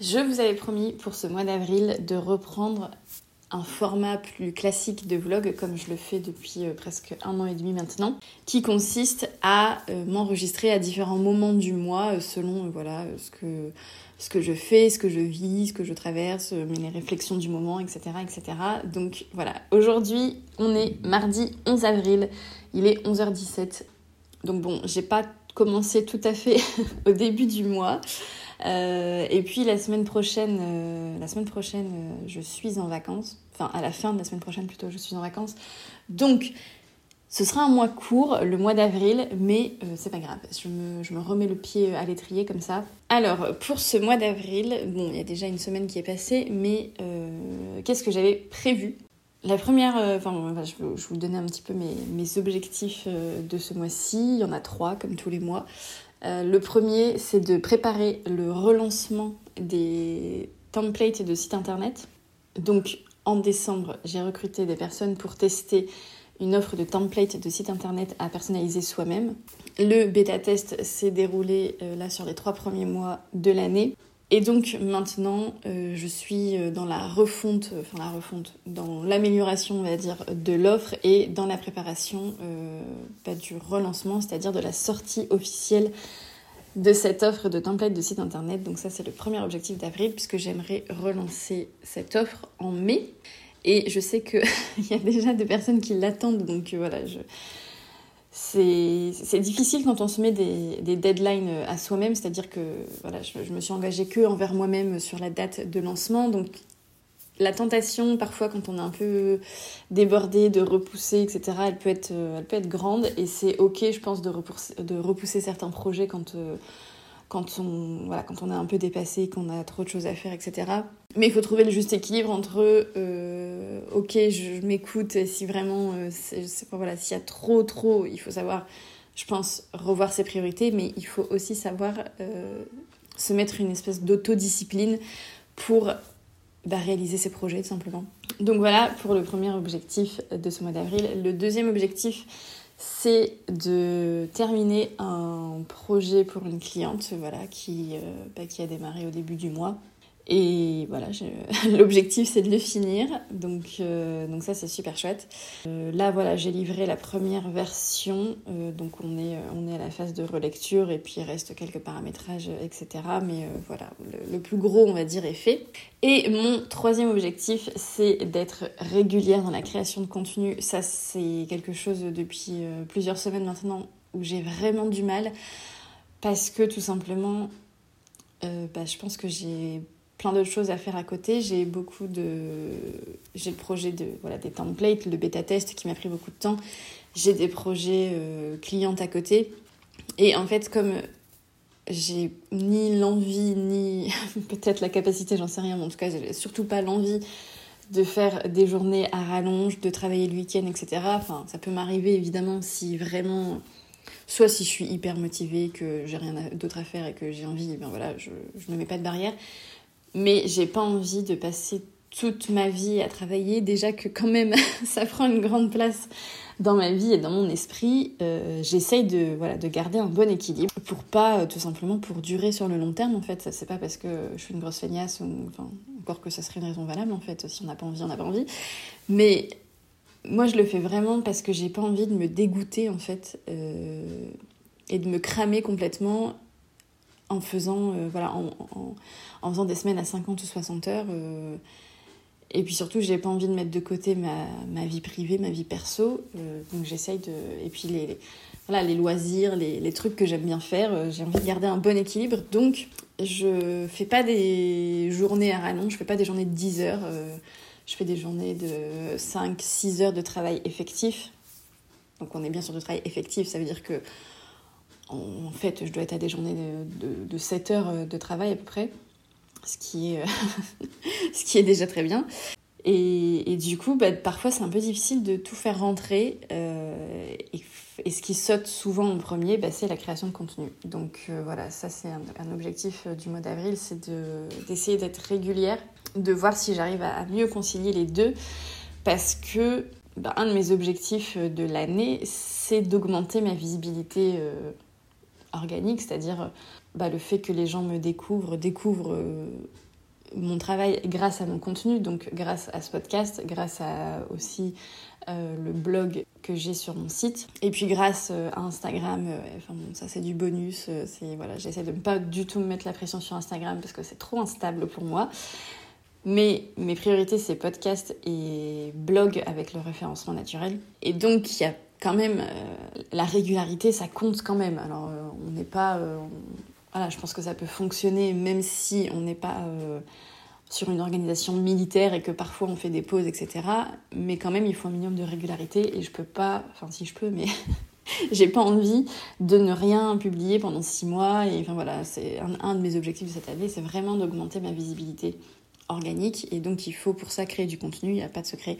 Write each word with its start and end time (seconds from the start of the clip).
Je 0.00 0.18
vous 0.18 0.40
avais 0.40 0.54
promis 0.54 0.92
pour 0.92 1.14
ce 1.14 1.26
mois 1.26 1.44
d'avril 1.44 1.98
de 2.06 2.14
reprendre 2.14 2.90
un 3.50 3.62
format 3.62 4.16
plus 4.16 4.54
classique 4.54 5.06
de 5.06 5.16
vlog 5.16 5.54
comme 5.56 5.76
je 5.76 5.90
le 5.90 5.96
fais 5.96 6.20
depuis 6.20 6.64
euh, 6.64 6.72
presque 6.72 7.14
un 7.22 7.38
an 7.38 7.44
et 7.44 7.54
demi 7.54 7.74
maintenant, 7.74 8.18
qui 8.46 8.62
consiste 8.62 9.28
à 9.42 9.82
euh, 9.90 10.06
m'enregistrer 10.06 10.70
à 10.70 10.78
différents 10.78 11.18
moments 11.18 11.52
du 11.52 11.74
mois 11.74 12.14
euh, 12.14 12.20
selon 12.20 12.70
voilà 12.70 13.04
ce 13.20 14.30
que 14.30 14.40
je 14.40 14.54
fais, 14.54 14.88
ce 14.88 14.98
que 14.98 15.10
je 15.10 15.20
vis, 15.20 15.68
ce 15.68 15.72
que 15.74 15.84
je 15.84 15.92
traverse, 15.92 16.52
mes 16.52 16.88
réflexions 16.88 17.36
du 17.36 17.50
moment, 17.50 17.78
etc., 17.78 18.00
etc. 18.22 18.56
Donc 18.90 19.26
voilà, 19.34 19.52
aujourd'hui 19.70 20.38
on 20.56 20.74
est 20.74 20.96
mardi 21.04 21.50
11 21.66 21.84
avril, 21.84 22.30
il 22.72 22.86
est 22.86 23.06
11h17. 23.06 23.82
Donc 24.44 24.62
bon, 24.62 24.80
j'ai 24.84 25.02
pas 25.02 25.24
commencé 25.54 26.06
tout 26.06 26.20
à 26.24 26.32
fait 26.32 26.56
au 27.06 27.12
début 27.12 27.44
du 27.44 27.64
mois. 27.64 28.00
Euh, 28.66 29.26
et 29.30 29.42
puis 29.42 29.64
la 29.64 29.78
semaine 29.78 30.04
prochaine, 30.04 30.58
euh, 30.60 31.18
la 31.18 31.28
semaine 31.28 31.44
prochaine, 31.44 31.86
euh, 31.86 32.24
je 32.26 32.40
suis 32.40 32.78
en 32.78 32.88
vacances. 32.88 33.38
Enfin, 33.54 33.70
à 33.72 33.80
la 33.80 33.90
fin 33.90 34.12
de 34.12 34.18
la 34.18 34.24
semaine 34.24 34.40
prochaine 34.40 34.66
plutôt, 34.66 34.90
je 34.90 34.98
suis 34.98 35.16
en 35.16 35.20
vacances. 35.20 35.54
Donc, 36.08 36.52
ce 37.28 37.44
sera 37.44 37.62
un 37.62 37.68
mois 37.68 37.88
court, 37.88 38.38
le 38.42 38.58
mois 38.58 38.74
d'avril, 38.74 39.28
mais 39.38 39.74
c'est 39.94 40.10
pas 40.10 40.18
grave. 40.18 40.38
Je 40.50 40.68
me, 40.68 41.20
remets 41.20 41.46
le 41.46 41.54
pied 41.54 41.94
à 41.94 42.04
l'étrier 42.04 42.44
comme 42.44 42.60
ça. 42.60 42.84
Alors, 43.08 43.56
pour 43.58 43.78
ce 43.78 43.98
mois 43.98 44.16
d'avril, 44.16 44.76
bon, 44.88 45.10
il 45.10 45.16
y 45.16 45.20
a 45.20 45.24
déjà 45.24 45.46
une 45.46 45.58
semaine 45.58 45.86
qui 45.86 46.00
est 46.00 46.02
passée, 46.02 46.48
mais 46.50 46.90
qu'est-ce 47.84 48.02
que 48.02 48.10
j'avais 48.10 48.34
prévu? 48.34 48.96
La 49.44 49.58
première, 49.58 49.94
enfin, 50.16 50.54
je, 50.64 50.72
vais, 50.82 50.90
vous 50.96 51.16
donner 51.16 51.38
un 51.38 51.46
petit 51.46 51.62
peu 51.62 51.72
mes 51.72 52.38
objectifs 52.38 53.06
de 53.06 53.58
ce 53.58 53.74
mois-ci. 53.74 54.18
Il 54.18 54.40
y 54.40 54.44
en 54.44 54.50
a 54.50 54.58
trois, 54.58 54.96
comme 54.96 55.14
tous 55.14 55.30
les 55.30 55.38
mois. 55.38 55.66
Euh, 56.24 56.42
le 56.42 56.60
premier, 56.60 57.18
c'est 57.18 57.40
de 57.40 57.56
préparer 57.56 58.22
le 58.26 58.52
relancement 58.52 59.34
des 59.60 60.50
templates 60.72 61.22
de 61.22 61.34
sites 61.34 61.54
internet. 61.54 62.08
Donc 62.58 62.98
en 63.24 63.36
décembre, 63.36 63.98
j'ai 64.04 64.20
recruté 64.20 64.66
des 64.66 64.76
personnes 64.76 65.16
pour 65.16 65.36
tester 65.36 65.88
une 66.40 66.54
offre 66.54 66.74
de 66.74 66.84
template 66.84 67.38
de 67.38 67.50
site 67.50 67.68
internet 67.68 68.16
à 68.18 68.28
personnaliser 68.28 68.80
soi-même. 68.80 69.34
Le 69.78 70.06
bêta 70.06 70.38
test 70.38 70.82
s'est 70.82 71.10
déroulé 71.10 71.76
euh, 71.82 71.96
là 71.96 72.08
sur 72.08 72.24
les 72.24 72.34
trois 72.34 72.54
premiers 72.54 72.86
mois 72.86 73.20
de 73.34 73.50
l'année. 73.50 73.94
Et 74.32 74.40
donc 74.40 74.76
maintenant, 74.80 75.54
euh, 75.66 75.94
je 75.96 76.06
suis 76.06 76.56
dans 76.70 76.84
la 76.84 77.08
refonte, 77.08 77.72
enfin 77.80 77.98
la 77.98 78.10
refonte, 78.10 78.54
dans 78.66 79.02
l'amélioration, 79.02 79.80
on 79.80 79.82
va 79.82 79.96
dire, 79.96 80.24
de 80.32 80.52
l'offre 80.52 80.94
et 81.02 81.26
dans 81.26 81.46
la 81.46 81.56
préparation 81.56 82.34
pas 83.24 83.34
du 83.34 83.56
relancement, 83.56 84.20
c'est-à-dire 84.20 84.52
de 84.52 84.60
la 84.60 84.72
sortie 84.72 85.26
officielle 85.30 85.90
de 86.76 86.92
cette 86.92 87.22
offre 87.22 87.48
de 87.48 87.58
template 87.58 87.94
de 87.94 88.00
site 88.00 88.18
internet. 88.18 88.62
Donc 88.62 88.78
ça, 88.78 88.90
c'est 88.90 89.04
le 89.04 89.12
premier 89.12 89.40
objectif 89.40 89.76
d'avril, 89.78 90.12
puisque 90.12 90.36
j'aimerais 90.36 90.84
relancer 90.88 91.68
cette 91.82 92.16
offre 92.16 92.48
en 92.58 92.70
mai. 92.70 93.12
Et 93.64 93.90
je 93.90 94.00
sais 94.00 94.20
qu'il 94.20 94.42
y 94.90 94.94
a 94.94 94.98
déjà 94.98 95.32
des 95.32 95.44
personnes 95.44 95.80
qui 95.80 95.94
l'attendent, 95.94 96.44
donc 96.44 96.72
voilà, 96.74 97.04
je 97.06 97.18
c'est 98.32 99.40
difficile 99.40 99.84
quand 99.84 100.00
on 100.00 100.08
se 100.08 100.20
met 100.20 100.30
des, 100.30 100.80
des 100.82 100.96
deadlines 100.96 101.64
à 101.66 101.76
soi-même, 101.76 102.14
c'est-à-dire 102.14 102.48
que 102.48 102.60
voilà, 103.02 103.22
je, 103.22 103.32
je, 103.44 103.52
me 103.52 103.60
suis 103.60 103.72
engagée 103.72 104.06
que 104.06 104.24
envers 104.24 104.54
moi-même 104.54 105.00
sur 105.00 105.18
la 105.18 105.30
date 105.30 105.68
de 105.68 105.80
lancement, 105.80 106.28
donc 106.28 106.60
la 107.40 107.52
tentation, 107.52 108.18
parfois, 108.18 108.48
quand 108.48 108.68
on 108.68 108.76
est 108.76 108.80
un 108.80 108.90
peu 108.90 109.40
débordé, 109.90 110.50
de 110.50 110.60
repousser, 110.60 111.22
etc., 111.22 111.56
elle 111.66 111.78
peut 111.78 111.88
être, 111.88 112.10
euh, 112.12 112.38
elle 112.38 112.44
peut 112.44 112.56
être 112.56 112.68
grande 112.68 113.08
et 113.16 113.26
c'est 113.26 113.56
ok, 113.58 113.78
je 113.90 113.98
pense, 113.98 114.20
de 114.22 114.28
repousser, 114.28 114.74
de 114.74 114.98
repousser 114.98 115.40
certains 115.40 115.70
projets 115.70 116.06
quand, 116.06 116.34
euh, 116.34 116.56
quand, 117.30 117.58
on, 117.58 118.04
voilà, 118.04 118.22
quand 118.22 118.42
on 118.42 118.50
est 118.50 118.54
un 118.54 118.66
peu 118.66 118.76
dépassé, 118.76 119.30
qu'on 119.30 119.48
a 119.48 119.64
trop 119.64 119.84
de 119.84 119.88
choses 119.88 120.06
à 120.06 120.14
faire, 120.14 120.34
etc. 120.34 120.70
Mais 121.16 121.28
il 121.28 121.32
faut 121.32 121.40
trouver 121.40 121.64
le 121.64 121.70
juste 121.70 121.94
équilibre 121.94 122.30
entre 122.30 122.60
euh, 122.96 123.80
ok, 123.92 124.12
je, 124.12 124.66
m'écoute, 124.66 125.16
si 125.24 125.46
vraiment, 125.46 125.94
voilà, 126.72 126.96
s'il 126.96 127.16
y 127.16 127.20
a 127.20 127.22
trop, 127.22 127.62
trop, 127.62 128.04
il 128.04 128.18
faut 128.18 128.32
savoir, 128.32 128.66
je 129.14 129.24
pense, 129.24 129.62
revoir 129.72 130.12
ses 130.12 130.24
priorités, 130.24 130.70
mais 130.72 130.92
il 130.98 131.06
faut 131.06 131.26
aussi 131.30 131.54
savoir 131.54 131.94
se 133.16 133.32
mettre 133.32 133.60
une 133.60 133.70
espèce 133.70 134.02
d'autodiscipline 134.02 134.98
pour 135.56 135.92
bah, 136.66 136.76
réaliser 136.76 137.16
ses 137.16 137.30
projets 137.30 137.62
tout 137.62 137.68
simplement. 137.68 138.04
Donc 138.40 138.58
voilà 138.58 138.90
pour 139.02 139.14
le 139.14 139.22
premier 139.22 139.50
objectif 139.50 140.20
de 140.30 140.50
ce 140.50 140.62
mois 140.62 140.72
d'avril. 140.72 141.22
Le 141.22 141.32
deuxième 141.32 141.68
objectif, 141.68 142.26
c'est 142.82 143.36
de 143.48 144.26
terminer 144.32 144.90
un 144.98 145.58
projet 145.68 146.24
pour 146.24 146.46
une 146.46 146.58
cliente 146.58 147.12
voilà, 147.12 147.46
qui, 147.50 147.90
euh, 147.92 148.24
bah, 148.34 148.46
qui 148.46 148.62
a 148.62 148.66
démarré 148.66 149.06
au 149.06 149.10
début 149.10 149.36
du 149.36 149.50
mois. 149.50 149.76
Et 150.32 150.86
voilà, 150.88 151.08
l'objectif 151.76 152.28
c'est 152.28 152.42
de 152.42 152.50
le 152.50 152.58
finir, 152.58 153.08
donc, 153.32 153.64
euh, 153.80 154.28
donc 154.28 154.44
ça 154.44 154.54
c'est 154.54 154.68
super 154.68 154.96
chouette. 154.96 155.28
Euh, 155.66 155.90
là 155.90 156.12
voilà, 156.12 156.36
j'ai 156.36 156.52
livré 156.52 156.86
la 156.86 156.94
première 156.94 157.48
version, 157.48 158.36
euh, 158.48 158.70
donc 158.70 159.00
on 159.02 159.18
est, 159.18 159.36
on 159.56 159.66
est 159.66 159.74
à 159.74 159.78
la 159.78 159.90
phase 159.90 160.14
de 160.14 160.22
relecture 160.22 160.92
et 160.92 161.00
puis 161.00 161.14
il 161.16 161.24
reste 161.24 161.56
quelques 161.56 161.80
paramétrages, 161.80 162.48
etc. 162.62 162.86
Mais 163.24 163.48
voilà, 163.66 163.90
le, 164.04 164.34
le, 164.34 164.40
plus 164.40 164.56
gros 164.56 164.86
on 164.86 164.92
va 164.92 165.04
dire 165.04 165.24
est 165.24 165.34
fait. 165.34 165.66
Et 166.02 166.30
mon 166.30 166.62
troisième 166.68 167.10
objectif 167.10 167.68
c'est 167.74 168.18
d'être 168.24 168.70
régulière 168.78 169.42
dans 169.42 169.50
la 169.50 169.62
création 169.62 170.00
de 170.00 170.06
contenu. 170.06 170.62
Ça 170.62 170.80
c'est 170.80 171.46
quelque 171.48 171.72
chose 171.72 172.02
depuis 172.04 172.62
plusieurs 172.88 173.18
semaines 173.18 173.44
maintenant 173.46 173.88
où 174.14 174.22
j'ai 174.22 174.42
vraiment 174.42 174.86
du 174.86 175.02
mal 175.02 175.32
parce 176.20 176.50
que 176.50 176.62
tout 176.62 176.80
simplement, 176.80 177.50
bah, 178.42 178.84
je 178.84 178.96
pense 178.96 179.16
que 179.16 179.26
j'ai 179.26 179.82
plein 180.20 180.34
d'autres 180.34 180.50
choses 180.50 180.70
à 180.70 180.76
faire 180.76 180.96
à 180.96 181.02
côté. 181.02 181.40
J'ai 181.40 181.64
beaucoup 181.64 182.06
de. 182.06 182.28
J'ai 183.34 183.50
le 183.50 183.56
projet 183.56 183.90
de, 183.90 184.04
voilà, 184.20 184.36
des 184.36 184.50
templates, 184.50 185.06
le 185.06 185.16
bêta 185.16 185.42
test 185.42 185.74
qui 185.74 185.88
m'a 185.88 185.94
pris 185.94 186.10
beaucoup 186.10 186.30
de 186.30 186.36
temps. 186.38 186.58
J'ai 187.14 187.32
des 187.32 187.48
projets 187.48 188.10
euh, 188.12 188.58
clientes 188.58 189.00
à 189.00 189.06
côté. 189.06 189.50
Et 190.18 190.36
en 190.36 190.46
fait, 190.46 190.68
comme 190.68 190.92
j'ai 191.88 192.32
ni 192.52 192.98
l'envie, 192.98 193.54
ni 193.54 194.12
peut-être 194.48 194.82
la 194.82 194.90
capacité, 194.90 195.38
j'en 195.38 195.48
sais 195.48 195.62
rien, 195.62 195.78
mais 195.78 195.84
en 195.84 195.88
tout 195.88 195.96
cas, 195.96 196.10
j'ai 196.10 196.34
surtout 196.34 196.64
pas 196.64 196.82
l'envie 196.82 197.20
de 197.90 198.04
faire 198.04 198.46
des 198.46 198.66
journées 198.66 199.08
à 199.12 199.22
rallonge, 199.22 199.80
de 199.80 199.88
travailler 199.88 200.28
le 200.28 200.34
week-end, 200.34 200.66
etc. 200.66 201.00
Enfin, 201.06 201.44
ça 201.46 201.56
peut 201.56 201.70
m'arriver 201.70 202.14
évidemment 202.14 202.60
si 202.60 202.98
vraiment 202.98 203.62
soit 204.26 204.48
si 204.48 204.64
je 204.64 204.68
suis 204.68 204.84
hyper 204.84 205.16
motivée, 205.16 205.70
que 205.70 206.02
j'ai 206.04 206.18
rien 206.18 206.34
d'autre 206.52 206.78
à 206.78 206.84
faire 206.84 207.06
et 207.06 207.14
que 207.14 207.32
j'ai 207.32 207.46
envie, 207.46 207.76
ben 207.78 207.88
voilà, 207.88 208.16
je 208.18 208.30
ne 208.30 208.74
me 208.74 208.78
mets 208.78 208.86
pas 208.86 208.98
de 208.98 209.02
barrière. 209.02 209.32
Mais 210.14 210.42
j'ai 210.46 210.66
pas 210.66 210.80
envie 210.80 211.22
de 211.22 211.34
passer 211.34 211.82
toute 212.10 212.48
ma 212.48 212.68
vie 212.68 213.00
à 213.00 213.08
travailler. 213.08 213.60
Déjà 213.60 213.92
que 213.92 214.08
quand 214.08 214.26
même, 214.26 214.54
ça 214.84 215.06
prend 215.06 215.26
une 215.26 215.40
grande 215.40 215.70
place 215.70 216.08
dans 216.58 216.74
ma 216.74 216.92
vie 216.92 217.12
et 217.12 217.18
dans 217.18 217.30
mon 217.30 217.48
esprit. 217.48 218.14
Euh, 218.20 218.62
J'essaye 218.62 219.04
de, 219.04 219.34
voilà, 219.36 219.56
de 219.56 219.68
garder 219.68 219.98
un 219.98 220.06
bon 220.06 220.28
équilibre 220.28 220.74
pour 220.84 221.04
pas, 221.04 221.40
euh, 221.40 221.46
tout 221.46 221.58
simplement, 221.58 221.98
pour 221.98 222.16
durer 222.16 222.52
sur 222.52 222.68
le 222.68 222.76
long 222.76 222.92
terme. 222.92 223.14
En 223.14 223.22
fait, 223.22 223.42
ça 223.42 223.52
c'est 223.52 223.66
pas 223.66 223.78
parce 223.78 223.96
que 223.96 224.08
je 224.36 224.42
suis 224.42 224.54
une 224.54 224.60
grosse 224.60 224.78
feignasse 224.78 225.20
ou, 225.20 225.28
enfin, 225.48 225.70
encore 226.00 226.20
que 226.20 226.30
ça 226.30 226.42
serait 226.42 226.60
une 226.60 226.66
raison 226.66 226.84
valable. 226.84 227.12
En 227.12 227.20
fait, 227.20 227.48
si 227.48 227.62
on 227.62 227.66
n'a 227.66 227.76
pas 227.76 227.86
envie, 227.86 228.02
on 228.02 228.08
n'a 228.08 228.16
pas 228.16 228.24
envie. 228.24 228.46
Mais 229.08 229.48
moi, 230.24 230.46
je 230.46 230.56
le 230.56 230.64
fais 230.64 230.80
vraiment 230.80 231.22
parce 231.22 231.42
que 231.42 231.52
j'ai 231.52 231.70
pas 231.70 231.82
envie 231.82 232.06
de 232.06 232.14
me 232.14 232.28
dégoûter, 232.28 232.88
en 232.90 232.98
fait, 232.98 233.40
euh, 233.48 234.30
et 234.90 234.98
de 234.98 235.08
me 235.08 235.18
cramer 235.18 235.62
complètement 235.62 236.34
en 237.30 237.40
faisant, 237.40 237.94
euh, 237.94 238.08
voilà, 238.10 238.32
en, 238.34 238.50
en, 239.40 239.50
faisant 239.50 239.64
des 239.64 239.74
semaines 239.74 239.98
à 239.98 240.04
50 240.04 240.42
ou 240.42 240.46
60 240.46 240.88
heures. 240.88 241.06
Euh, 241.08 241.56
Et 242.50 242.62
puis 242.64 242.74
surtout, 242.74 243.00
j'ai 243.00 243.16
pas 243.16 243.28
envie 243.28 243.48
de 243.48 243.54
mettre 243.54 243.70
de 243.70 243.80
côté 243.80 244.14
ma, 244.14 244.46
ma 244.68 244.84
vie 244.84 245.00
privée, 245.00 245.38
ma 245.38 245.50
vie 245.50 245.64
perso. 245.64 246.20
donc 246.34 246.84
j'essaye 246.84 247.18
de. 247.18 247.32
Et 247.64 247.70
puis 247.70 247.88
les, 247.88 248.18
voilà, 248.66 248.82
les 248.82 248.96
loisirs, 248.96 249.56
les, 249.56 249.80
les 249.80 249.92
trucs 249.92 250.16
que 250.16 250.26
j'aime 250.26 250.42
bien 250.42 250.60
faire, 250.60 251.10
j'ai 251.10 251.22
envie 251.22 251.40
de 251.40 251.46
garder 251.46 251.68
un 251.68 251.78
bon 251.78 251.96
équilibre. 251.96 252.38
Donc 252.50 252.88
je 253.22 253.86
fais 253.88 254.06
pas 254.06 254.22
des 254.24 255.10
journées 255.12 255.52
à 255.52 255.60
rallonge, 255.60 255.92
je 255.92 255.96
fais 255.96 256.04
pas 256.04 256.16
des 256.16 256.24
journées 256.24 256.44
de 256.44 256.54
10 256.54 256.80
heures. 256.80 257.08
je 257.86 257.94
fais 257.94 258.04
des 258.04 258.16
journées 258.16 258.54
de 258.54 259.16
5-6 259.16 260.02
heures 260.02 260.12
de 260.12 260.22
travail 260.22 260.60
effectif. 260.64 261.30
Donc 262.18 262.34
on 262.34 262.44
est 262.44 262.50
bien 262.50 262.62
sur 262.62 262.74
du 262.74 262.80
travail 262.80 263.02
effectif, 263.04 263.48
ça 263.48 263.58
veut 263.58 263.64
dire 263.64 263.82
que 263.82 264.02
en 265.12 265.50
fait, 265.50 265.84
je 265.84 265.92
dois 265.92 266.02
être 266.02 266.12
à 266.12 266.18
des 266.18 266.28
journées 266.28 266.54
de, 266.54 267.24
de, 267.24 267.38
7 267.38 267.70
heures 267.70 267.88
euh, 267.88 268.04
de 268.04 268.16
travail 268.16 268.52
à 268.52 268.56
peu 268.56 268.64
près, 268.64 268.90
ce 269.64 269.78
qui 269.78 270.14
est, 270.14 270.22
euh, 270.22 270.26
ce 271.32 271.44
qui 271.44 271.58
est 271.58 271.62
déjà 271.62 271.86
très 271.86 272.02
bien. 272.02 272.26
Et, 272.84 273.58
du 273.58 273.76
coup, 273.76 273.94
bah, 273.94 274.10
parfois, 274.10 274.50
c'est 274.50 274.62
un 274.62 274.70
peu 274.70 274.78
difficile 274.78 275.22
de 275.22 275.36
tout 275.36 275.54
faire 275.54 275.80
rentrer. 275.80 276.40
Euh, 276.50 277.36
et, 277.52 278.10
ce 278.10 278.22
qui 278.22 278.32
saute 278.32 278.66
souvent 278.66 279.06
en 279.10 279.18
premier, 279.18 279.58
bah, 279.58 279.70
c'est 279.70 279.86
la 279.86 279.98
création 279.98 280.26
de 280.26 280.32
contenu. 280.32 280.72
Donc 280.86 281.30
voilà, 281.44 281.68
ça, 281.68 281.90
c'est 281.90 282.08
un, 282.08 282.52
objectif 282.54 283.06
du 283.06 283.28
mois 283.28 283.40
d'avril, 283.40 283.76
c'est 283.76 284.08
d'essayer 284.66 284.96
d'être 284.96 285.18
régulière, 285.18 285.78
de 286.16 286.32
voir 286.32 286.56
si 286.56 286.74
j'arrive 286.74 287.02
à, 287.02 287.26
mieux 287.26 287.46
concilier 287.46 287.92
les 287.92 288.06
deux. 288.06 288.32
Parce 289.04 289.34
que 289.34 289.84
bah, 290.16 290.32
un 290.36 290.46
de 290.46 290.54
mes 290.54 290.70
objectifs 290.70 291.36
de 291.36 291.64
l'année, 291.64 292.20
c'est 292.24 292.80
d'augmenter 292.80 293.42
ma 293.42 293.52
visibilité 293.52 294.40
organique, 295.52 296.00
c'est-à-dire 296.00 296.50
bah, 296.94 297.08
le 297.08 297.18
fait 297.18 297.38
que 297.38 297.52
les 297.52 297.66
gens 297.66 297.82
me 297.82 297.98
découvrent, 297.98 298.56
découvrent 298.56 299.14
euh, 299.14 299.46
mon 300.36 300.58
travail 300.58 301.00
grâce 301.06 301.40
à 301.40 301.46
mon 301.46 301.58
contenu, 301.58 302.00
donc 302.00 302.30
grâce 302.34 302.70
à 302.72 302.80
ce 302.80 302.90
podcast, 302.90 303.42
grâce 303.46 303.80
à 303.80 304.26
aussi 304.30 304.74
euh, 305.28 305.56
le 305.62 305.72
blog 305.72 306.24
que 306.42 306.54
j'ai 306.54 306.74
sur 306.74 306.94
mon 306.94 307.08
site, 307.08 307.48
et 307.62 307.70
puis 307.70 307.86
grâce 307.86 308.30
euh, 308.30 308.50
à 308.54 308.60
Instagram, 308.60 309.26
ça 309.92 310.08
c'est 310.08 310.20
du 310.20 310.34
bonus, 310.34 310.88
voilà, 311.36 311.58
j'essaie 311.58 311.82
de 311.82 311.92
ne 311.92 311.98
pas 311.98 312.18
du 312.18 312.46
tout 312.46 312.60
me 312.60 312.66
mettre 312.66 312.86
la 312.86 312.92
pression 312.92 313.20
sur 313.20 313.36
Instagram 313.36 313.78
parce 313.80 313.92
que 313.92 314.02
c'est 314.02 314.18
trop 314.18 314.40
instable 314.40 314.86
pour 314.86 315.04
moi. 315.04 315.28
Mais 316.26 316.64
mes 316.76 316.96
priorités, 316.96 317.38
c'est 317.38 317.54
podcast 317.54 318.14
et 318.26 318.92
blog 318.94 319.42
avec 319.46 319.72
le 319.72 319.80
référencement 319.80 320.34
naturel. 320.34 320.78
Et 321.00 321.14
donc, 321.14 321.50
il 321.58 321.62
y 321.62 321.66
a 321.66 321.74
quand 322.00 322.14
même, 322.14 322.40
euh, 322.40 323.02
la 323.12 323.24
régularité, 323.24 323.92
ça 323.92 324.08
compte 324.08 324.42
quand 324.42 324.54
même. 324.54 324.78
Alors, 324.78 325.08
euh, 325.08 325.20
on 325.46 325.50
n'est 325.50 325.64
pas. 325.64 325.98
Euh, 325.98 326.18
voilà, 326.92 327.10
je 327.10 327.18
pense 327.18 327.34
que 327.34 327.42
ça 327.42 327.54
peut 327.54 327.66
fonctionner 327.66 328.32
même 328.32 328.62
si 328.62 329.08
on 329.14 329.20
n'est 329.20 329.36
pas 329.36 329.64
sur 330.68 330.90
une 330.90 331.00
organisation 331.00 331.52
militaire 331.52 332.14
et 332.14 332.20
que 332.20 332.32
parfois 332.32 332.66
on 332.66 332.74
fait 332.74 332.90
des 332.90 333.02
pauses, 333.02 333.28
etc. 333.28 333.60
Mais 334.16 334.38
quand 334.38 334.50
même, 334.50 334.66
il 334.66 334.74
faut 334.74 334.88
un 334.88 334.90
minimum 334.90 335.14
de 335.14 335.22
régularité 335.22 335.96
et 335.96 336.02
je 336.02 336.10
peux 336.10 336.24
pas. 336.24 336.64
Enfin, 336.72 336.90
si 336.90 337.04
je 337.04 337.14
peux, 337.14 337.30
mais. 337.30 337.46
j'ai 338.32 338.48
pas 338.48 338.60
envie 338.60 339.04
de 339.38 339.56
ne 339.56 339.70
rien 339.70 340.16
publier 340.16 340.58
pendant 340.58 340.82
six 340.82 341.06
mois. 341.06 341.46
Et 341.46 341.60
enfin 341.60 341.74
voilà, 341.74 342.02
c'est 342.02 342.40
un, 342.40 342.58
un, 342.60 342.74
de 342.74 342.80
mes 342.80 342.96
objectifs 342.96 343.28
de 343.28 343.32
cette 343.32 343.48
année, 343.48 343.68
c'est 343.68 343.82
vraiment 343.82 344.16
d'augmenter 344.16 344.58
ma 344.58 344.72
visibilité 344.72 345.38
organique. 345.88 346.48
Et 346.52 346.58
donc 346.58 346.88
il 346.88 346.92
faut 346.92 347.12
pour 347.12 347.30
ça 347.30 347.46
créer 347.46 347.66
du 347.66 347.78
contenu, 347.78 348.10
il 348.10 348.14
n'y 348.14 348.22
a 348.22 348.28
pas 348.28 348.42
de 348.42 348.46
secret. 348.46 348.78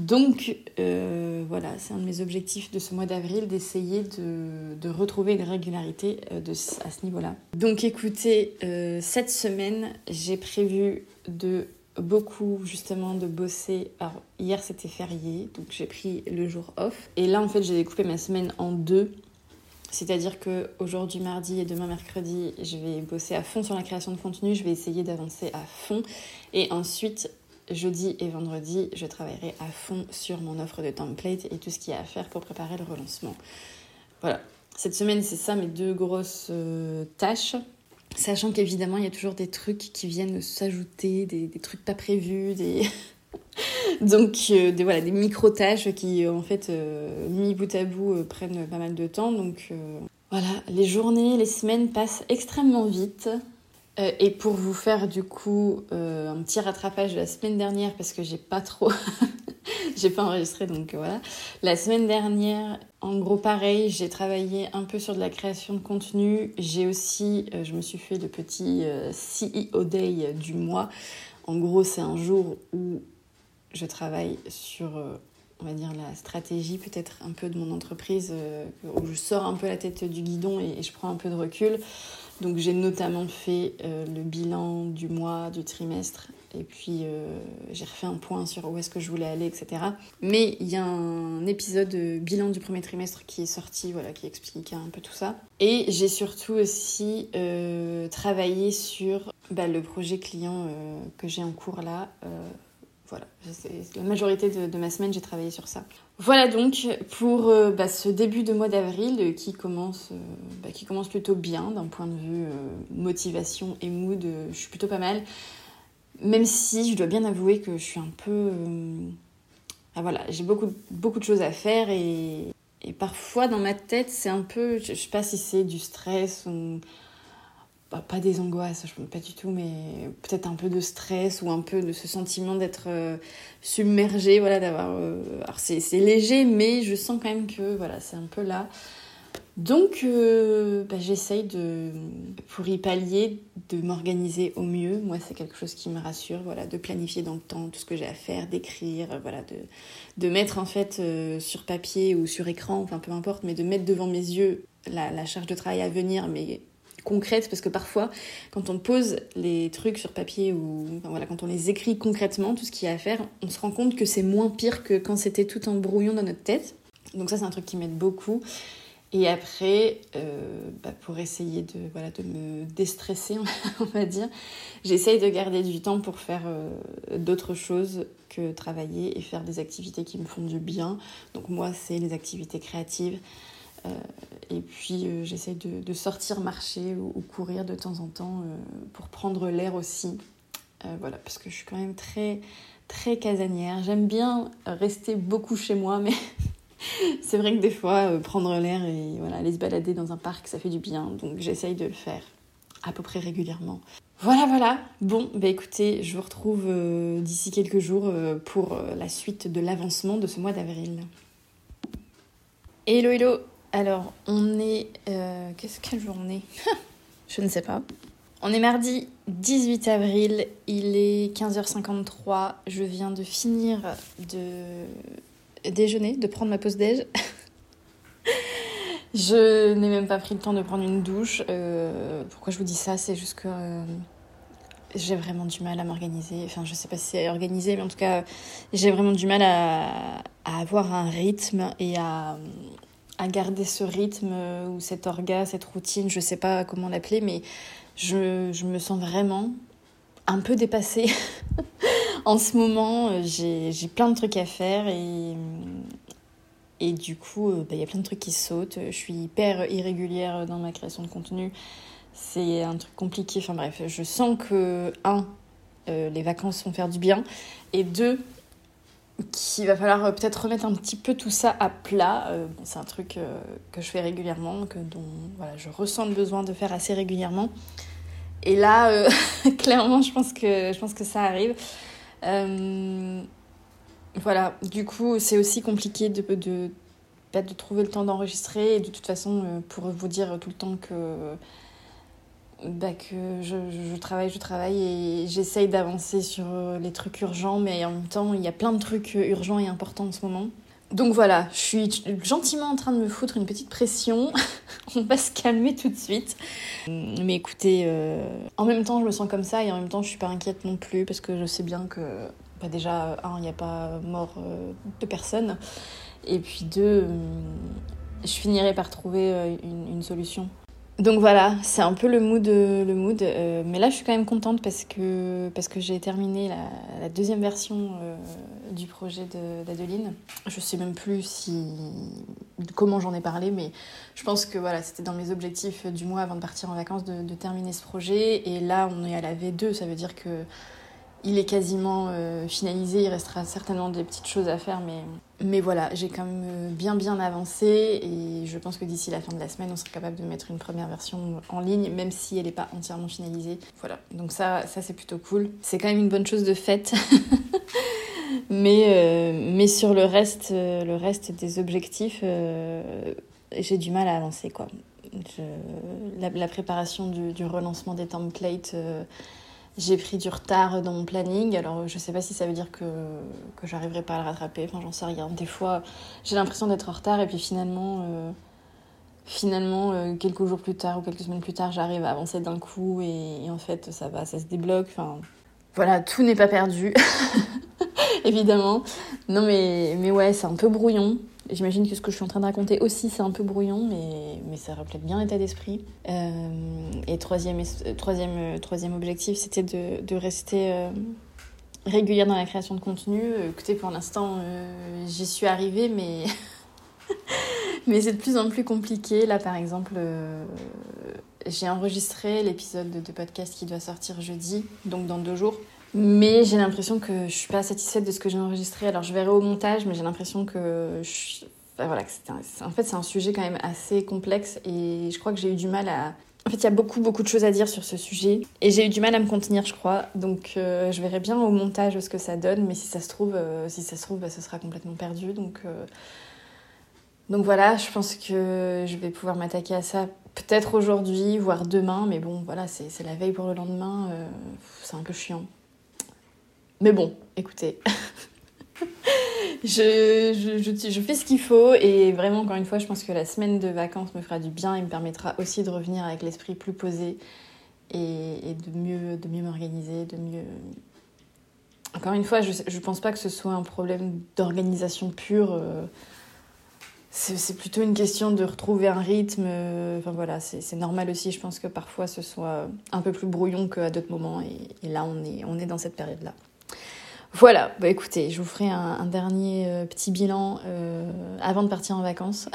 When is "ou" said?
126.46-126.80, 131.42-131.50, 152.14-152.28, 160.52-160.86, 186.94-187.22, 244.70-244.80, 380.98-381.02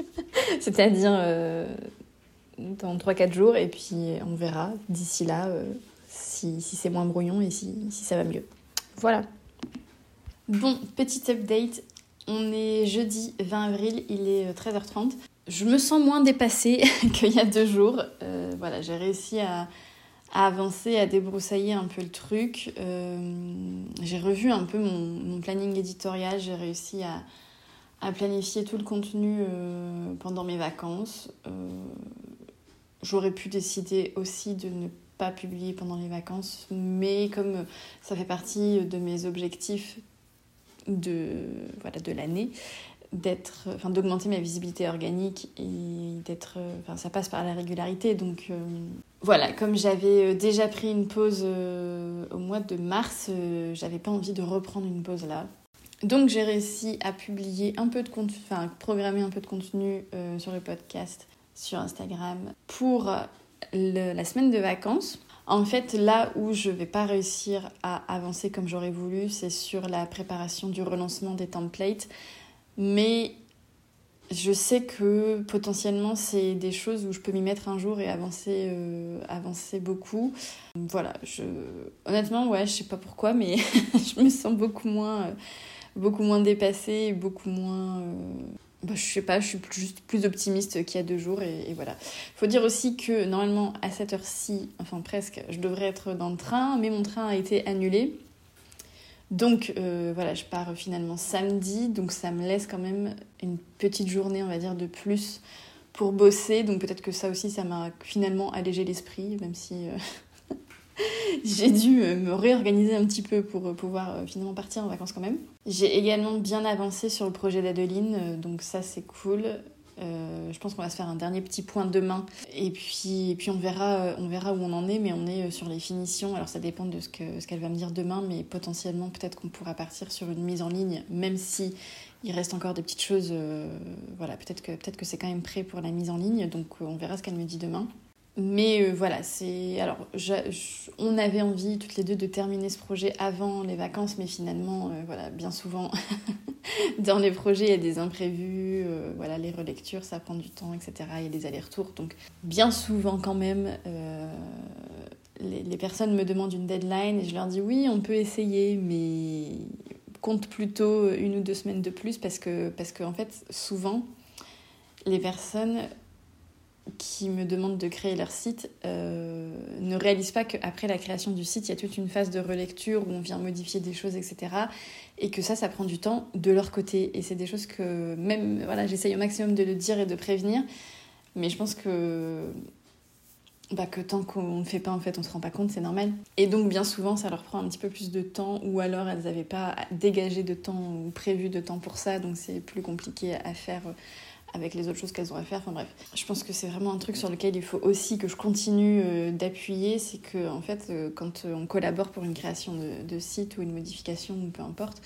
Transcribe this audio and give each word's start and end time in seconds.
c'est-à-dire 0.60 1.12
euh, 1.12 1.66
dans 2.56 2.96
3-4 2.96 3.32
jours, 3.32 3.56
et 3.56 3.66
puis 3.68 4.18
on 4.24 4.36
verra 4.36 4.70
d'ici 4.88 5.24
là 5.24 5.48
si, 6.08 6.60
si 6.60 6.76
c'est 6.76 6.90
moins 6.90 7.04
brouillon 7.04 7.40
et 7.40 7.50
si, 7.50 7.74
si 7.90 8.04
ça 8.04 8.16
va 8.16 8.24
mieux. 8.24 8.44
Voilà. 8.96 9.22
Bon, 10.48 10.78
petit 10.96 11.30
update. 11.30 11.82
On 12.28 12.52
est 12.52 12.86
jeudi 12.86 13.34
20 13.40 13.62
avril, 13.64 14.04
il 14.08 14.28
est 14.28 14.52
13h30. 14.52 14.98
Euh, 14.98 15.10
Je 15.48 15.64
me 15.64 15.78
sens 15.78 16.00
moins 16.00 16.20
dépassée 16.20 16.84
qu'il 17.12 17.32
y 17.32 17.40
a 17.40 17.44
deux 17.44 17.66
jours. 17.66 18.00
Voilà, 18.58 18.80
j'ai 18.82 18.96
réussi 18.96 19.40
à, 19.40 19.66
avancer, 20.32 20.96
à 20.96 21.06
débroussailler 21.06 21.74
un 21.74 21.84
peu 21.84 22.02
le 22.02 22.08
truc. 22.08 22.72
Euh, 22.78 23.84
j'ai 24.02 24.18
revu 24.18 24.50
un 24.50 24.64
peu 24.64 24.78
mon, 24.78 25.40
planning 25.40 25.76
éditorial, 25.76 26.40
j'ai 26.40 26.54
réussi 26.54 27.02
à, 27.02 27.22
à, 28.00 28.12
planifier 28.12 28.64
tout 28.64 28.78
le 28.78 28.84
contenu 28.84 29.44
pendant 30.20 30.44
mes 30.44 30.56
vacances. 30.56 31.30
J'aurais 33.02 33.32
pu 33.32 33.48
décider 33.48 34.12
aussi 34.14 34.54
de 34.54 34.68
ne 34.68 34.88
pas 35.18 35.30
publier 35.30 35.72
pendant 35.72 35.96
les 35.96 36.08
vacances, 36.08 36.66
mais 36.70 37.28
comme 37.28 37.66
ça 38.00 38.16
fait 38.16 38.24
partie 38.24 38.80
de 38.80 38.98
mes 38.98 39.24
objectifs 39.24 39.98
de 40.88 41.46
voilà 41.80 42.00
de 42.00 42.12
l'année 42.12 42.50
d'être 43.12 43.68
enfin 43.74 43.90
d'augmenter 43.90 44.28
ma 44.28 44.38
visibilité 44.38 44.88
organique 44.88 45.50
et 45.58 46.20
d'être 46.24 46.58
enfin 46.80 46.96
ça 46.96 47.10
passe 47.10 47.28
par 47.28 47.44
la 47.44 47.52
régularité. 47.52 48.14
Donc 48.14 48.46
euh, 48.50 48.56
voilà 49.20 49.52
comme 49.52 49.76
j'avais 49.76 50.32
euh, 50.32 50.34
déjà 50.34 50.68
pris 50.68 50.90
une 50.90 51.06
pause 51.06 51.42
euh, 51.44 52.24
au 52.30 52.38
mois 52.38 52.60
de 52.60 52.76
mars 52.76 53.30
j'avais 53.74 53.98
pas 53.98 54.10
envie 54.10 54.32
de 54.32 54.42
reprendre 54.42 54.86
une 54.86 55.02
pause 55.02 55.26
là. 55.26 55.46
Donc 56.02 56.28
j'ai 56.28 56.42
réussi 56.42 56.98
à 57.04 57.12
publier 57.12 57.74
un 57.76 57.88
peu 57.88 58.02
de 58.02 58.08
contenu 58.08 58.36
enfin 58.44 58.68
programmer 58.78 59.22
un 59.22 59.30
peu 59.30 59.40
de 59.40 59.46
contenu 59.46 60.04
sur 60.38 60.50
le 60.50 60.60
podcast 60.60 61.28
sur 61.54 61.78
Instagram 61.78 62.38
pour 62.66 63.04
la 63.72 64.24
semaine 64.24 64.50
de 64.50 64.58
vacances. 64.58 65.20
En 65.46 65.64
fait, 65.64 65.92
là 65.94 66.32
où 66.36 66.52
je 66.52 66.70
vais 66.70 66.86
pas 66.86 67.04
réussir 67.04 67.70
à 67.82 68.02
avancer 68.12 68.50
comme 68.50 68.68
j'aurais 68.68 68.92
voulu, 68.92 69.28
c'est 69.28 69.50
sur 69.50 69.88
la 69.88 70.06
préparation 70.06 70.68
du 70.68 70.82
relancement 70.82 71.34
des 71.34 71.48
templates. 71.48 72.08
Mais 72.76 73.34
je 74.32 74.52
sais 74.52 74.82
que 74.82 75.42
potentiellement, 75.42 76.14
c'est 76.14 76.54
des 76.54 76.72
choses 76.72 77.04
où 77.04 77.12
je 77.12 77.20
peux 77.20 77.32
m'y 77.32 77.42
mettre 77.42 77.68
un 77.68 77.78
jour 77.78 78.00
et 78.00 78.08
avancer, 78.08 78.68
euh, 78.70 79.20
avancer 79.28 79.80
beaucoup. 79.80 80.32
Voilà, 80.74 81.12
je... 81.22 81.42
honnêtement, 82.06 82.48
ouais, 82.48 82.66
je 82.66 82.72
sais 82.72 82.84
pas 82.84 82.96
pourquoi, 82.96 83.34
mais 83.34 83.56
je 84.16 84.20
me 84.20 84.30
sens 84.30 84.54
beaucoup 84.54 84.88
moins, 84.88 85.22
euh, 85.22 85.32
beaucoup 85.96 86.22
moins 86.22 86.40
dépassée, 86.40 87.12
beaucoup 87.12 87.50
moins. 87.50 88.00
Euh, 88.00 88.04
bah, 88.82 88.94
je 88.96 89.02
sais 89.02 89.22
pas, 89.22 89.38
je 89.38 89.48
suis 89.48 89.60
juste 89.70 90.00
plus 90.00 90.24
optimiste 90.24 90.84
qu'il 90.84 91.00
y 91.00 91.04
a 91.04 91.06
deux 91.06 91.18
jours 91.18 91.42
et, 91.42 91.70
et 91.70 91.74
voilà. 91.74 91.96
Faut 92.34 92.46
dire 92.46 92.64
aussi 92.64 92.96
que 92.96 93.24
normalement 93.26 93.74
à 93.82 93.90
cette 93.90 94.12
heure-ci, 94.12 94.70
enfin 94.80 95.00
presque, 95.02 95.44
je 95.50 95.58
devrais 95.58 95.86
être 95.86 96.14
dans 96.14 96.30
le 96.30 96.36
train, 96.36 96.78
mais 96.78 96.90
mon 96.90 97.02
train 97.02 97.26
a 97.26 97.36
été 97.36 97.66
annulé. 97.66 98.18
Donc 99.32 99.72
euh, 99.78 100.12
voilà, 100.14 100.34
je 100.34 100.44
pars 100.44 100.74
finalement 100.74 101.16
samedi, 101.16 101.88
donc 101.88 102.12
ça 102.12 102.30
me 102.30 102.46
laisse 102.46 102.66
quand 102.66 102.78
même 102.78 103.16
une 103.42 103.56
petite 103.78 104.08
journée, 104.08 104.42
on 104.42 104.46
va 104.46 104.58
dire, 104.58 104.74
de 104.74 104.84
plus 104.84 105.40
pour 105.94 106.12
bosser. 106.12 106.64
Donc 106.64 106.82
peut-être 106.82 107.00
que 107.00 107.12
ça 107.12 107.30
aussi, 107.30 107.50
ça 107.50 107.64
m'a 107.64 107.90
finalement 108.00 108.52
allégé 108.52 108.84
l'esprit, 108.84 109.38
même 109.40 109.54
si 109.54 109.88
euh, 109.88 110.54
j'ai 111.44 111.70
dû 111.70 112.02
euh, 112.02 112.14
me 112.14 112.34
réorganiser 112.34 112.94
un 112.94 113.06
petit 113.06 113.22
peu 113.22 113.42
pour 113.42 113.74
pouvoir 113.74 114.18
finalement 114.26 114.52
partir 114.52 114.84
en 114.84 114.88
vacances 114.88 115.12
quand 115.12 115.22
même. 115.22 115.38
J'ai 115.64 115.96
également 115.96 116.36
bien 116.36 116.66
avancé 116.66 117.08
sur 117.08 117.24
le 117.24 117.32
projet 117.32 117.62
d'Adeline, 117.62 118.38
donc 118.38 118.60
ça 118.60 118.82
c'est 118.82 119.06
cool. 119.06 119.44
Je 119.98 120.58
pense 120.58 120.74
qu'on 120.74 120.82
va 120.82 120.90
se 120.90 120.96
faire 120.96 121.08
un 121.08 121.16
dernier 121.16 121.40
petit 121.40 121.62
point 121.62 121.84
demain 121.84 122.26
et 122.54 122.70
puis, 122.70 123.30
et 123.30 123.36
puis 123.36 123.50
on, 123.50 123.58
verra, 123.58 124.14
on 124.18 124.28
verra 124.28 124.52
où 124.52 124.62
on 124.62 124.72
en 124.72 124.88
est, 124.88 124.98
mais 124.98 125.12
on 125.12 125.26
est 125.26 125.50
sur 125.50 125.68
les 125.68 125.80
finitions. 125.80 126.34
Alors 126.34 126.48
ça 126.48 126.60
dépend 126.60 126.84
de 126.84 127.00
ce 127.00 127.08
qu'elle 127.08 127.40
ce 127.40 127.54
va 127.54 127.68
me 127.68 127.76
dire 127.76 127.90
demain, 127.90 128.22
mais 128.26 128.42
potentiellement 128.42 129.08
peut-être 129.10 129.36
qu'on 129.40 129.48
pourra 129.48 129.74
partir 129.74 130.10
sur 130.10 130.30
une 130.30 130.42
mise 130.42 130.62
en 130.62 130.68
ligne, 130.68 131.04
même 131.10 131.36
si 131.36 131.74
il 132.24 132.32
reste 132.32 132.54
encore 132.54 132.74
des 132.74 132.82
petites 132.82 133.02
choses. 133.02 133.32
voilà, 134.18 134.36
peut-être 134.36 134.62
que, 134.62 134.72
peut 134.72 134.96
que 134.96 135.04
c'est 135.04 135.18
quand 135.18 135.28
même 135.28 135.42
prêt 135.42 135.62
pour 135.62 135.80
la 135.80 135.90
mise 135.90 136.10
en 136.10 136.16
ligne, 136.16 136.48
donc 136.48 136.80
on 136.80 136.96
verra 136.96 137.16
ce 137.16 137.22
qu'elle 137.22 137.36
me 137.36 137.44
dit 137.44 137.58
demain. 137.58 137.86
Mais 138.36 138.82
euh, 138.82 138.94
voilà, 138.94 139.22
c'est. 139.22 139.78
Alors, 139.80 139.98
on 140.98 141.18
avait 141.18 141.42
envie 141.42 141.78
toutes 141.78 141.96
les 141.96 142.04
deux 142.04 142.16
de 142.16 142.26
terminer 142.26 142.70
ce 142.70 142.78
projet 142.78 143.12
avant 143.18 143.62
les 143.62 143.76
vacances, 143.76 144.16
mais 144.16 144.26
finalement, 144.26 144.88
euh, 144.88 145.02
voilà, 145.04 145.28
bien 145.28 145.50
souvent, 145.50 145.90
dans 146.98 147.18
les 147.18 147.30
projets, 147.30 147.66
il 147.66 147.70
y 147.70 147.74
a 147.74 147.76
des 147.76 147.98
imprévus, 147.98 148.84
euh, 148.86 149.12
voilà, 149.16 149.36
les 149.36 149.50
relectures, 149.50 150.02
ça 150.02 150.18
prend 150.18 150.34
du 150.34 150.48
temps, 150.48 150.72
etc. 150.72 151.10
Il 151.18 151.24
y 151.24 151.26
a 151.26 151.28
des 151.28 151.44
allers-retours. 151.44 151.92
Donc, 151.94 152.16
bien 152.42 152.70
souvent, 152.70 153.18
quand 153.18 153.34
même, 153.34 153.68
les, 155.38 155.62
les, 155.62 155.76
personnes 155.76 156.14
me 156.14 156.24
demandent 156.24 156.54
une 156.54 156.66
deadline 156.66 157.20
et 157.20 157.24
je 157.24 157.34
leur 157.34 157.46
dis 157.46 157.60
oui, 157.60 157.86
on 157.90 158.00
peut 158.00 158.14
essayer, 158.14 158.76
mais 158.76 159.58
compte 160.22 160.46
plutôt 160.46 161.10
une 161.12 161.36
ou 161.36 161.40
deux 161.40 161.54
semaines 161.54 161.82
de 161.82 161.90
plus 161.90 162.16
parce 162.16 162.38
que, 162.38 162.70
parce 162.70 162.92
qu'en 162.92 163.08
en 163.08 163.12
fait, 163.12 163.44
souvent, 163.50 164.06
les 165.04 165.18
personnes 165.18 165.80
qui 166.98 167.28
me 167.28 167.44
demandent 167.44 167.78
de 167.78 167.88
créer 167.88 168.16
leur 168.16 168.30
site 168.30 168.70
euh, 168.84 169.52
ne 169.80 169.96
réalisent 169.96 170.32
pas 170.32 170.44
qu'après 170.44 170.88
la 170.88 170.98
création 170.98 171.30
du 171.30 171.44
site, 171.44 171.68
il 171.68 171.70
y 171.70 171.72
a 171.72 171.76
toute 171.76 171.96
une 171.96 172.08
phase 172.08 172.30
de 172.30 172.40
relecture 172.40 173.06
où 173.06 173.10
on 173.12 173.20
vient 173.20 173.38
modifier 173.38 173.80
des 173.80 173.92
choses, 173.92 174.16
etc. 174.16 174.36
Et 175.18 175.30
que 175.30 175.42
ça, 175.42 175.54
ça 175.54 175.68
prend 175.68 175.84
du 175.84 175.98
temps 175.98 176.28
de 176.34 176.50
leur 176.50 176.70
côté. 176.70 177.16
Et 177.16 177.22
c'est 177.22 177.34
des 177.34 177.46
choses 177.46 177.66
que 177.66 178.14
même, 178.16 178.64
voilà, 178.64 178.86
j'essaye 178.86 179.14
au 179.14 179.18
maximum 179.18 179.54
de 179.54 179.62
le 179.62 179.74
dire 179.74 179.98
et 180.00 180.06
de 180.06 180.14
prévenir. 180.14 180.62
Mais 181.36 181.48
je 181.48 181.56
pense 181.56 181.74
que, 181.74 182.50
bah, 183.70 183.86
que 183.86 184.00
tant 184.00 184.22
qu'on 184.24 184.58
ne 184.58 184.64
fait 184.64 184.80
pas, 184.80 184.90
en 184.90 185.00
fait, 185.00 185.18
on 185.18 185.22
se 185.22 185.30
rend 185.30 185.40
pas 185.40 185.50
compte, 185.50 185.70
c'est 185.70 185.80
normal. 185.80 186.12
Et 186.36 186.48
donc, 186.48 186.68
bien 186.68 186.84
souvent, 186.84 187.16
ça 187.16 187.30
leur 187.30 187.44
prend 187.44 187.60
un 187.60 187.68
petit 187.68 187.78
peu 187.78 187.88
plus 187.88 188.10
de 188.10 188.22
temps, 188.22 188.60
ou 188.64 188.80
alors 188.80 189.08
elles 189.08 189.22
n'avaient 189.22 189.44
pas 189.44 189.76
dégagé 189.92 190.42
de 190.42 190.54
temps 190.54 190.94
ou 191.06 191.10
prévu 191.10 191.48
de 191.48 191.60
temps 191.60 191.78
pour 191.78 191.96
ça, 191.96 192.18
donc 192.18 192.36
c'est 192.36 192.60
plus 192.60 192.82
compliqué 192.82 193.36
à 193.36 193.54
faire 193.54 193.82
avec 194.54 194.74
les 194.74 194.88
autres 194.88 194.98
choses 194.98 195.12
qu'elles 195.12 195.32
ont 195.32 195.36
à 195.36 195.42
faire. 195.42 195.58
Enfin 195.58 195.72
bref, 195.72 195.88
je 196.14 196.24
pense 196.24 196.42
que 196.42 196.52
c'est 196.52 196.68
vraiment 196.68 196.92
un 196.92 196.98
truc 196.98 197.16
sur 197.16 197.30
lequel 197.30 197.56
il 197.56 197.62
faut 197.62 197.80
aussi 197.82 198.18
que 198.18 198.28
je 198.28 198.36
continue 198.36 199.02
euh, 199.04 199.30
d'appuyer, 199.30 199.98
c'est 199.98 200.18
que 200.18 200.48
en 200.48 200.60
fait, 200.60 200.86
euh, 200.90 201.10
quand 201.14 201.44
on 201.44 201.66
collabore 201.66 202.10
pour 202.10 202.24
une 202.24 202.34
création 202.34 202.74
de, 202.74 203.18
site 203.18 203.56
ou 203.56 203.62
une 203.62 203.72
modification 203.72 204.34
ou 204.34 204.50
peu 204.50 204.62
importe, 204.62 205.02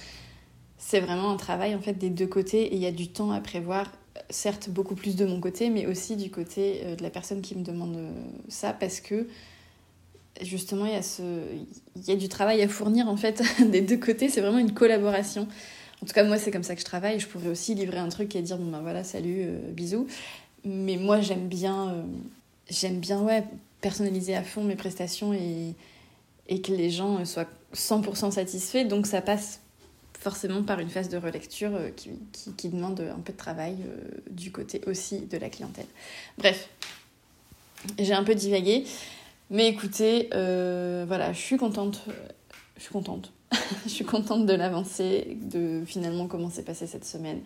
c'est 0.79 1.01
vraiment 1.01 1.31
un 1.31 1.37
travail 1.37 1.75
en 1.75 1.81
fait 1.81 1.95
des 1.95 2.11
deux 2.11 2.27
côtés 2.27 2.67
et 2.67 2.75
il 2.75 2.81
y 2.81 2.87
a 2.87 2.93
du 2.93 3.09
temps 3.09 3.31
à 3.31 3.41
prévoir. 3.41 3.91
Certes, 4.31 4.71
beaucoup 4.71 4.95
plus 4.95 5.15
de 5.15 5.27
mon 5.27 5.41
côté, 5.41 5.69
mais 5.69 5.87
aussi 5.87 6.17
du 6.17 6.31
côté 6.31 6.81
euh, 6.85 6.97
de 6.97 7.03
la 7.03 7.11
personne 7.11 7.43
qui 7.43 7.55
me 7.55 7.63
demande 7.63 7.99
ça, 8.49 8.73
parce 8.73 9.01
que 9.01 9.29
justement, 10.43 10.87
il 10.87 10.93
y, 10.93 10.97
a 10.97 11.03
ce... 11.03 11.23
il 11.97 12.05
y 12.05 12.11
a 12.11 12.17
du 12.17 12.29
travail 12.29 12.63
à 12.63 12.69
fournir 12.69 13.09
en 13.09 13.17
fait 13.17 13.43
des 13.71 13.83
deux 13.83 13.99
côtés. 13.99 14.29
C'est 14.29 14.41
vraiment 14.41 14.59
une 14.59 14.73
collaboration. 14.73 15.47
En 16.03 16.07
tout 16.07 16.13
cas, 16.13 16.25
moi, 16.25 16.39
c'est 16.39 16.51
comme 16.51 16.63
ça 16.63 16.75
que 16.75 16.81
je 16.81 16.85
travaille. 16.85 17.21
Je 17.21 17.27
pourrais 17.27 17.49
aussi 17.49 17.75
livrer 17.75 17.99
un 17.99 18.09
truc 18.09 18.35
et 18.37 18.43
dire, 18.43 18.59
bon 18.59 18.71
ben 18.71 18.81
voilà, 18.81 19.05
salut, 19.05 19.43
euh, 19.43 19.59
bisous. 19.73 20.07
Mais 20.65 20.97
moi, 20.97 21.21
j'aime 21.21 21.49
bien, 21.49 21.89
euh, 21.89 22.03
j'aime 22.69 22.99
bien, 22.99 23.23
ouais, 23.23 23.45
personnaliser 23.81 24.35
à 24.35 24.43
fond 24.43 24.63
mes 24.65 24.77
prestations 24.77 25.33
et, 25.33 25.75
que 26.63 26.73
les 26.73 26.91
gens 26.91 27.25
soient 27.25 27.49
100% 27.75 28.31
satisfaits. 28.31 28.85
Donc, 28.85 29.07
ça 29.07 29.23
passe 29.23 29.61
forcément 30.19 30.63
par 30.63 30.81
une 30.81 30.89
phase 30.89 31.09
de 31.09 31.17
relecture 31.17 31.75
euh, 31.75 31.91
qui, 31.91 32.11
qui, 32.57 32.69
demande 32.69 33.01
un 33.01 33.21
peu 33.21 33.33
de 33.33 33.39
travail 33.39 33.77
du 34.31 34.53
côté 34.53 34.81
aussi 34.87 35.21
de 35.21 35.39
la 35.39 35.49
clientèle. 35.49 35.87
Bref, 36.37 36.69
j'ai 37.99 38.13
un 38.13 38.25
peu 38.25 38.35
divagué. 38.35 38.85
Mais 39.49 39.69
écoutez, 39.69 40.29
voilà, 40.31 41.33
je 41.33 41.41
suis 41.41 41.57
contente. 41.57 42.05
Je 42.77 42.83
suis 42.83 42.93
contente 42.93 43.33
je 43.85 43.91
suis 43.91 44.05
contente 44.05 44.47
de 44.47 44.53
l'avancée, 44.53 45.39
de 45.43 45.83
finalement 45.87 46.27
comment 46.27 46.51
s'est 46.51 46.65
passé 46.65 46.87
cette 46.87 47.05
semaine. 47.05 47.41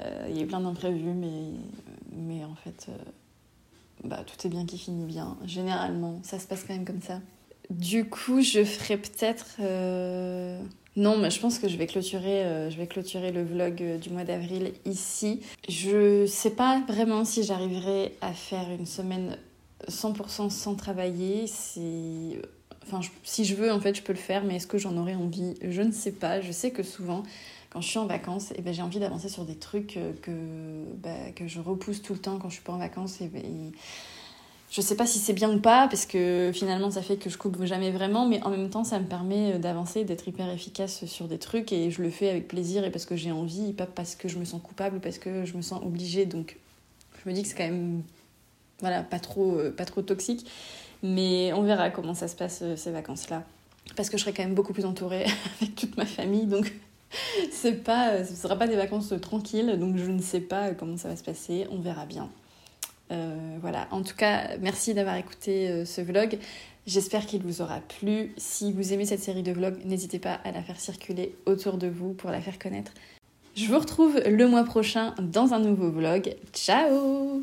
Euh, 0.00 0.26
il 0.28 0.36
y 0.36 0.40
a 0.40 0.42
eu 0.42 0.46
plein 0.46 0.60
d'imprévus, 0.60 1.12
mais, 1.12 1.52
mais 2.12 2.44
en 2.44 2.54
fait, 2.54 2.86
euh, 2.88 2.92
bah, 4.04 4.22
tout 4.24 4.46
est 4.46 4.50
bien 4.50 4.66
qui 4.66 4.78
finit 4.78 5.04
bien. 5.04 5.36
Généralement, 5.44 6.20
ça 6.22 6.38
se 6.38 6.46
passe 6.46 6.64
quand 6.64 6.74
même 6.74 6.84
comme 6.84 7.02
ça. 7.02 7.20
Du 7.70 8.08
coup, 8.08 8.40
je 8.40 8.64
ferai 8.64 8.96
peut-être. 8.96 9.56
Euh, 9.60 10.60
non, 10.96 11.16
mais 11.18 11.30
je 11.30 11.40
pense 11.40 11.58
que 11.58 11.68
je 11.68 11.76
vais 11.76 11.86
clôturer, 11.86 12.70
je 12.70 12.76
vais 12.76 12.88
clôturer 12.88 13.30
le 13.30 13.44
vlog 13.44 13.98
du 14.00 14.10
mois 14.10 14.24
d'avril 14.24 14.72
ici. 14.84 15.42
Je 15.68 16.26
sais 16.26 16.50
pas 16.50 16.82
vraiment 16.88 17.24
si 17.24 17.44
j'arriverai 17.44 18.16
à 18.20 18.32
faire 18.32 18.68
une 18.70 18.86
semaine 18.86 19.36
100% 19.86 20.50
sans 20.50 20.74
travailler. 20.74 21.46
C'est 21.46 22.40
Enfin, 22.90 23.00
si 23.22 23.44
je 23.44 23.54
veux, 23.54 23.72
en 23.72 23.80
fait, 23.80 23.94
je 23.94 24.02
peux 24.02 24.12
le 24.12 24.18
faire, 24.18 24.44
mais 24.44 24.56
est-ce 24.56 24.66
que 24.66 24.78
j'en 24.78 24.96
aurais 24.96 25.14
envie? 25.14 25.54
Je 25.62 25.82
ne 25.82 25.92
sais 25.92 26.12
pas. 26.12 26.40
Je 26.40 26.52
sais 26.52 26.70
que 26.70 26.82
souvent, 26.82 27.22
quand 27.70 27.80
je 27.80 27.88
suis 27.88 27.98
en 27.98 28.06
vacances, 28.06 28.50
et 28.52 28.56
eh 28.58 28.62
ben, 28.62 28.72
j'ai 28.72 28.82
envie 28.82 28.98
d'avancer 28.98 29.28
sur 29.28 29.44
des 29.44 29.56
trucs 29.56 29.96
euh, 29.96 30.12
que, 30.22 30.30
bah, 31.02 31.30
que 31.36 31.46
je 31.46 31.60
repousse 31.60 32.02
tout 32.02 32.14
le 32.14 32.18
temps 32.18 32.38
quand 32.38 32.48
je 32.48 32.54
suis 32.54 32.64
pas 32.64 32.72
en 32.72 32.78
vacances. 32.78 33.20
Et, 33.20 33.26
et 33.26 33.72
je 34.70 34.80
sais 34.80 34.96
pas 34.96 35.06
si 35.06 35.18
c'est 35.18 35.32
bien 35.32 35.52
ou 35.52 35.60
pas, 35.60 35.88
parce 35.88 36.06
que 36.06 36.50
finalement, 36.54 36.90
ça 36.90 37.02
fait 37.02 37.16
que 37.16 37.30
je 37.30 37.38
coupe 37.38 37.64
jamais 37.64 37.90
vraiment, 37.90 38.26
mais 38.26 38.42
en 38.42 38.50
même 38.50 38.68
temps, 38.68 38.84
ça 38.84 38.98
me 38.98 39.06
permet 39.06 39.54
euh, 39.54 39.58
d'avancer, 39.58 40.04
d'être 40.04 40.28
hyper 40.28 40.50
efficace 40.50 41.04
sur 41.06 41.26
des 41.28 41.38
trucs, 41.38 41.72
et 41.72 41.90
je 41.90 42.02
le 42.02 42.10
fais 42.10 42.28
avec 42.30 42.48
plaisir 42.48 42.84
et 42.84 42.90
parce 42.90 43.04
que 43.04 43.16
j'ai 43.16 43.32
envie, 43.32 43.72
pas 43.72 43.86
parce 43.86 44.14
que 44.14 44.28
je 44.28 44.38
me 44.38 44.44
sens 44.44 44.60
coupable 44.62 44.96
ou 44.96 45.00
parce 45.00 45.18
que 45.18 45.44
je 45.44 45.56
me 45.56 45.62
sens 45.62 45.82
obligée. 45.82 46.26
Donc, 46.26 46.56
je 47.22 47.28
me 47.28 47.34
dis 47.34 47.42
que 47.42 47.48
c'est 47.48 47.56
quand 47.56 47.64
même 47.64 48.02
voilà, 48.80 49.02
pas 49.02 49.18
trop, 49.18 49.58
euh, 49.58 49.70
pas 49.70 49.84
trop 49.84 50.02
toxique. 50.02 50.46
Mais 51.02 51.52
on 51.52 51.62
verra 51.62 51.90
comment 51.90 52.14
ça 52.14 52.28
se 52.28 52.36
passe 52.36 52.60
euh, 52.62 52.76
ces 52.76 52.90
vacances-là. 52.90 53.44
Parce 53.96 54.10
que 54.10 54.16
je 54.16 54.22
serai 54.22 54.32
quand 54.32 54.42
même 54.42 54.54
beaucoup 54.54 54.72
plus 54.72 54.84
entourée 54.84 55.26
avec 55.60 55.74
toute 55.74 55.96
ma 55.96 56.06
famille. 56.06 56.46
Donc 56.46 56.72
c'est 57.50 57.84
pas, 57.84 58.24
ce 58.24 58.34
sera 58.34 58.56
pas 58.56 58.66
des 58.66 58.76
vacances 58.76 59.12
tranquilles, 59.20 59.78
donc 59.78 59.96
je 59.96 60.10
ne 60.10 60.20
sais 60.20 60.40
pas 60.40 60.72
comment 60.74 60.96
ça 60.96 61.08
va 61.08 61.16
se 61.16 61.24
passer. 61.24 61.66
On 61.70 61.78
verra 61.78 62.06
bien. 62.06 62.28
Euh, 63.10 63.56
voilà. 63.60 63.88
En 63.90 64.02
tout 64.02 64.16
cas, 64.16 64.56
merci 64.60 64.94
d'avoir 64.94 65.16
écouté 65.16 65.68
euh, 65.68 65.84
ce 65.84 66.00
vlog. 66.00 66.38
J'espère 66.86 67.26
qu'il 67.26 67.42
vous 67.42 67.60
aura 67.60 67.80
plu. 67.80 68.32
Si 68.36 68.72
vous 68.72 68.92
aimez 68.92 69.04
cette 69.04 69.22
série 69.22 69.42
de 69.42 69.52
vlogs, 69.52 69.78
n'hésitez 69.84 70.18
pas 70.18 70.34
à 70.44 70.52
la 70.52 70.62
faire 70.62 70.80
circuler 70.80 71.34
autour 71.46 71.76
de 71.76 71.86
vous 71.86 72.12
pour 72.12 72.30
la 72.30 72.40
faire 72.40 72.58
connaître. 72.58 72.92
Je 73.54 73.66
vous 73.66 73.78
retrouve 73.78 74.18
le 74.24 74.48
mois 74.48 74.64
prochain 74.64 75.14
dans 75.20 75.52
un 75.52 75.58
nouveau 75.58 75.90
vlog. 75.90 76.36
Ciao 76.52 77.42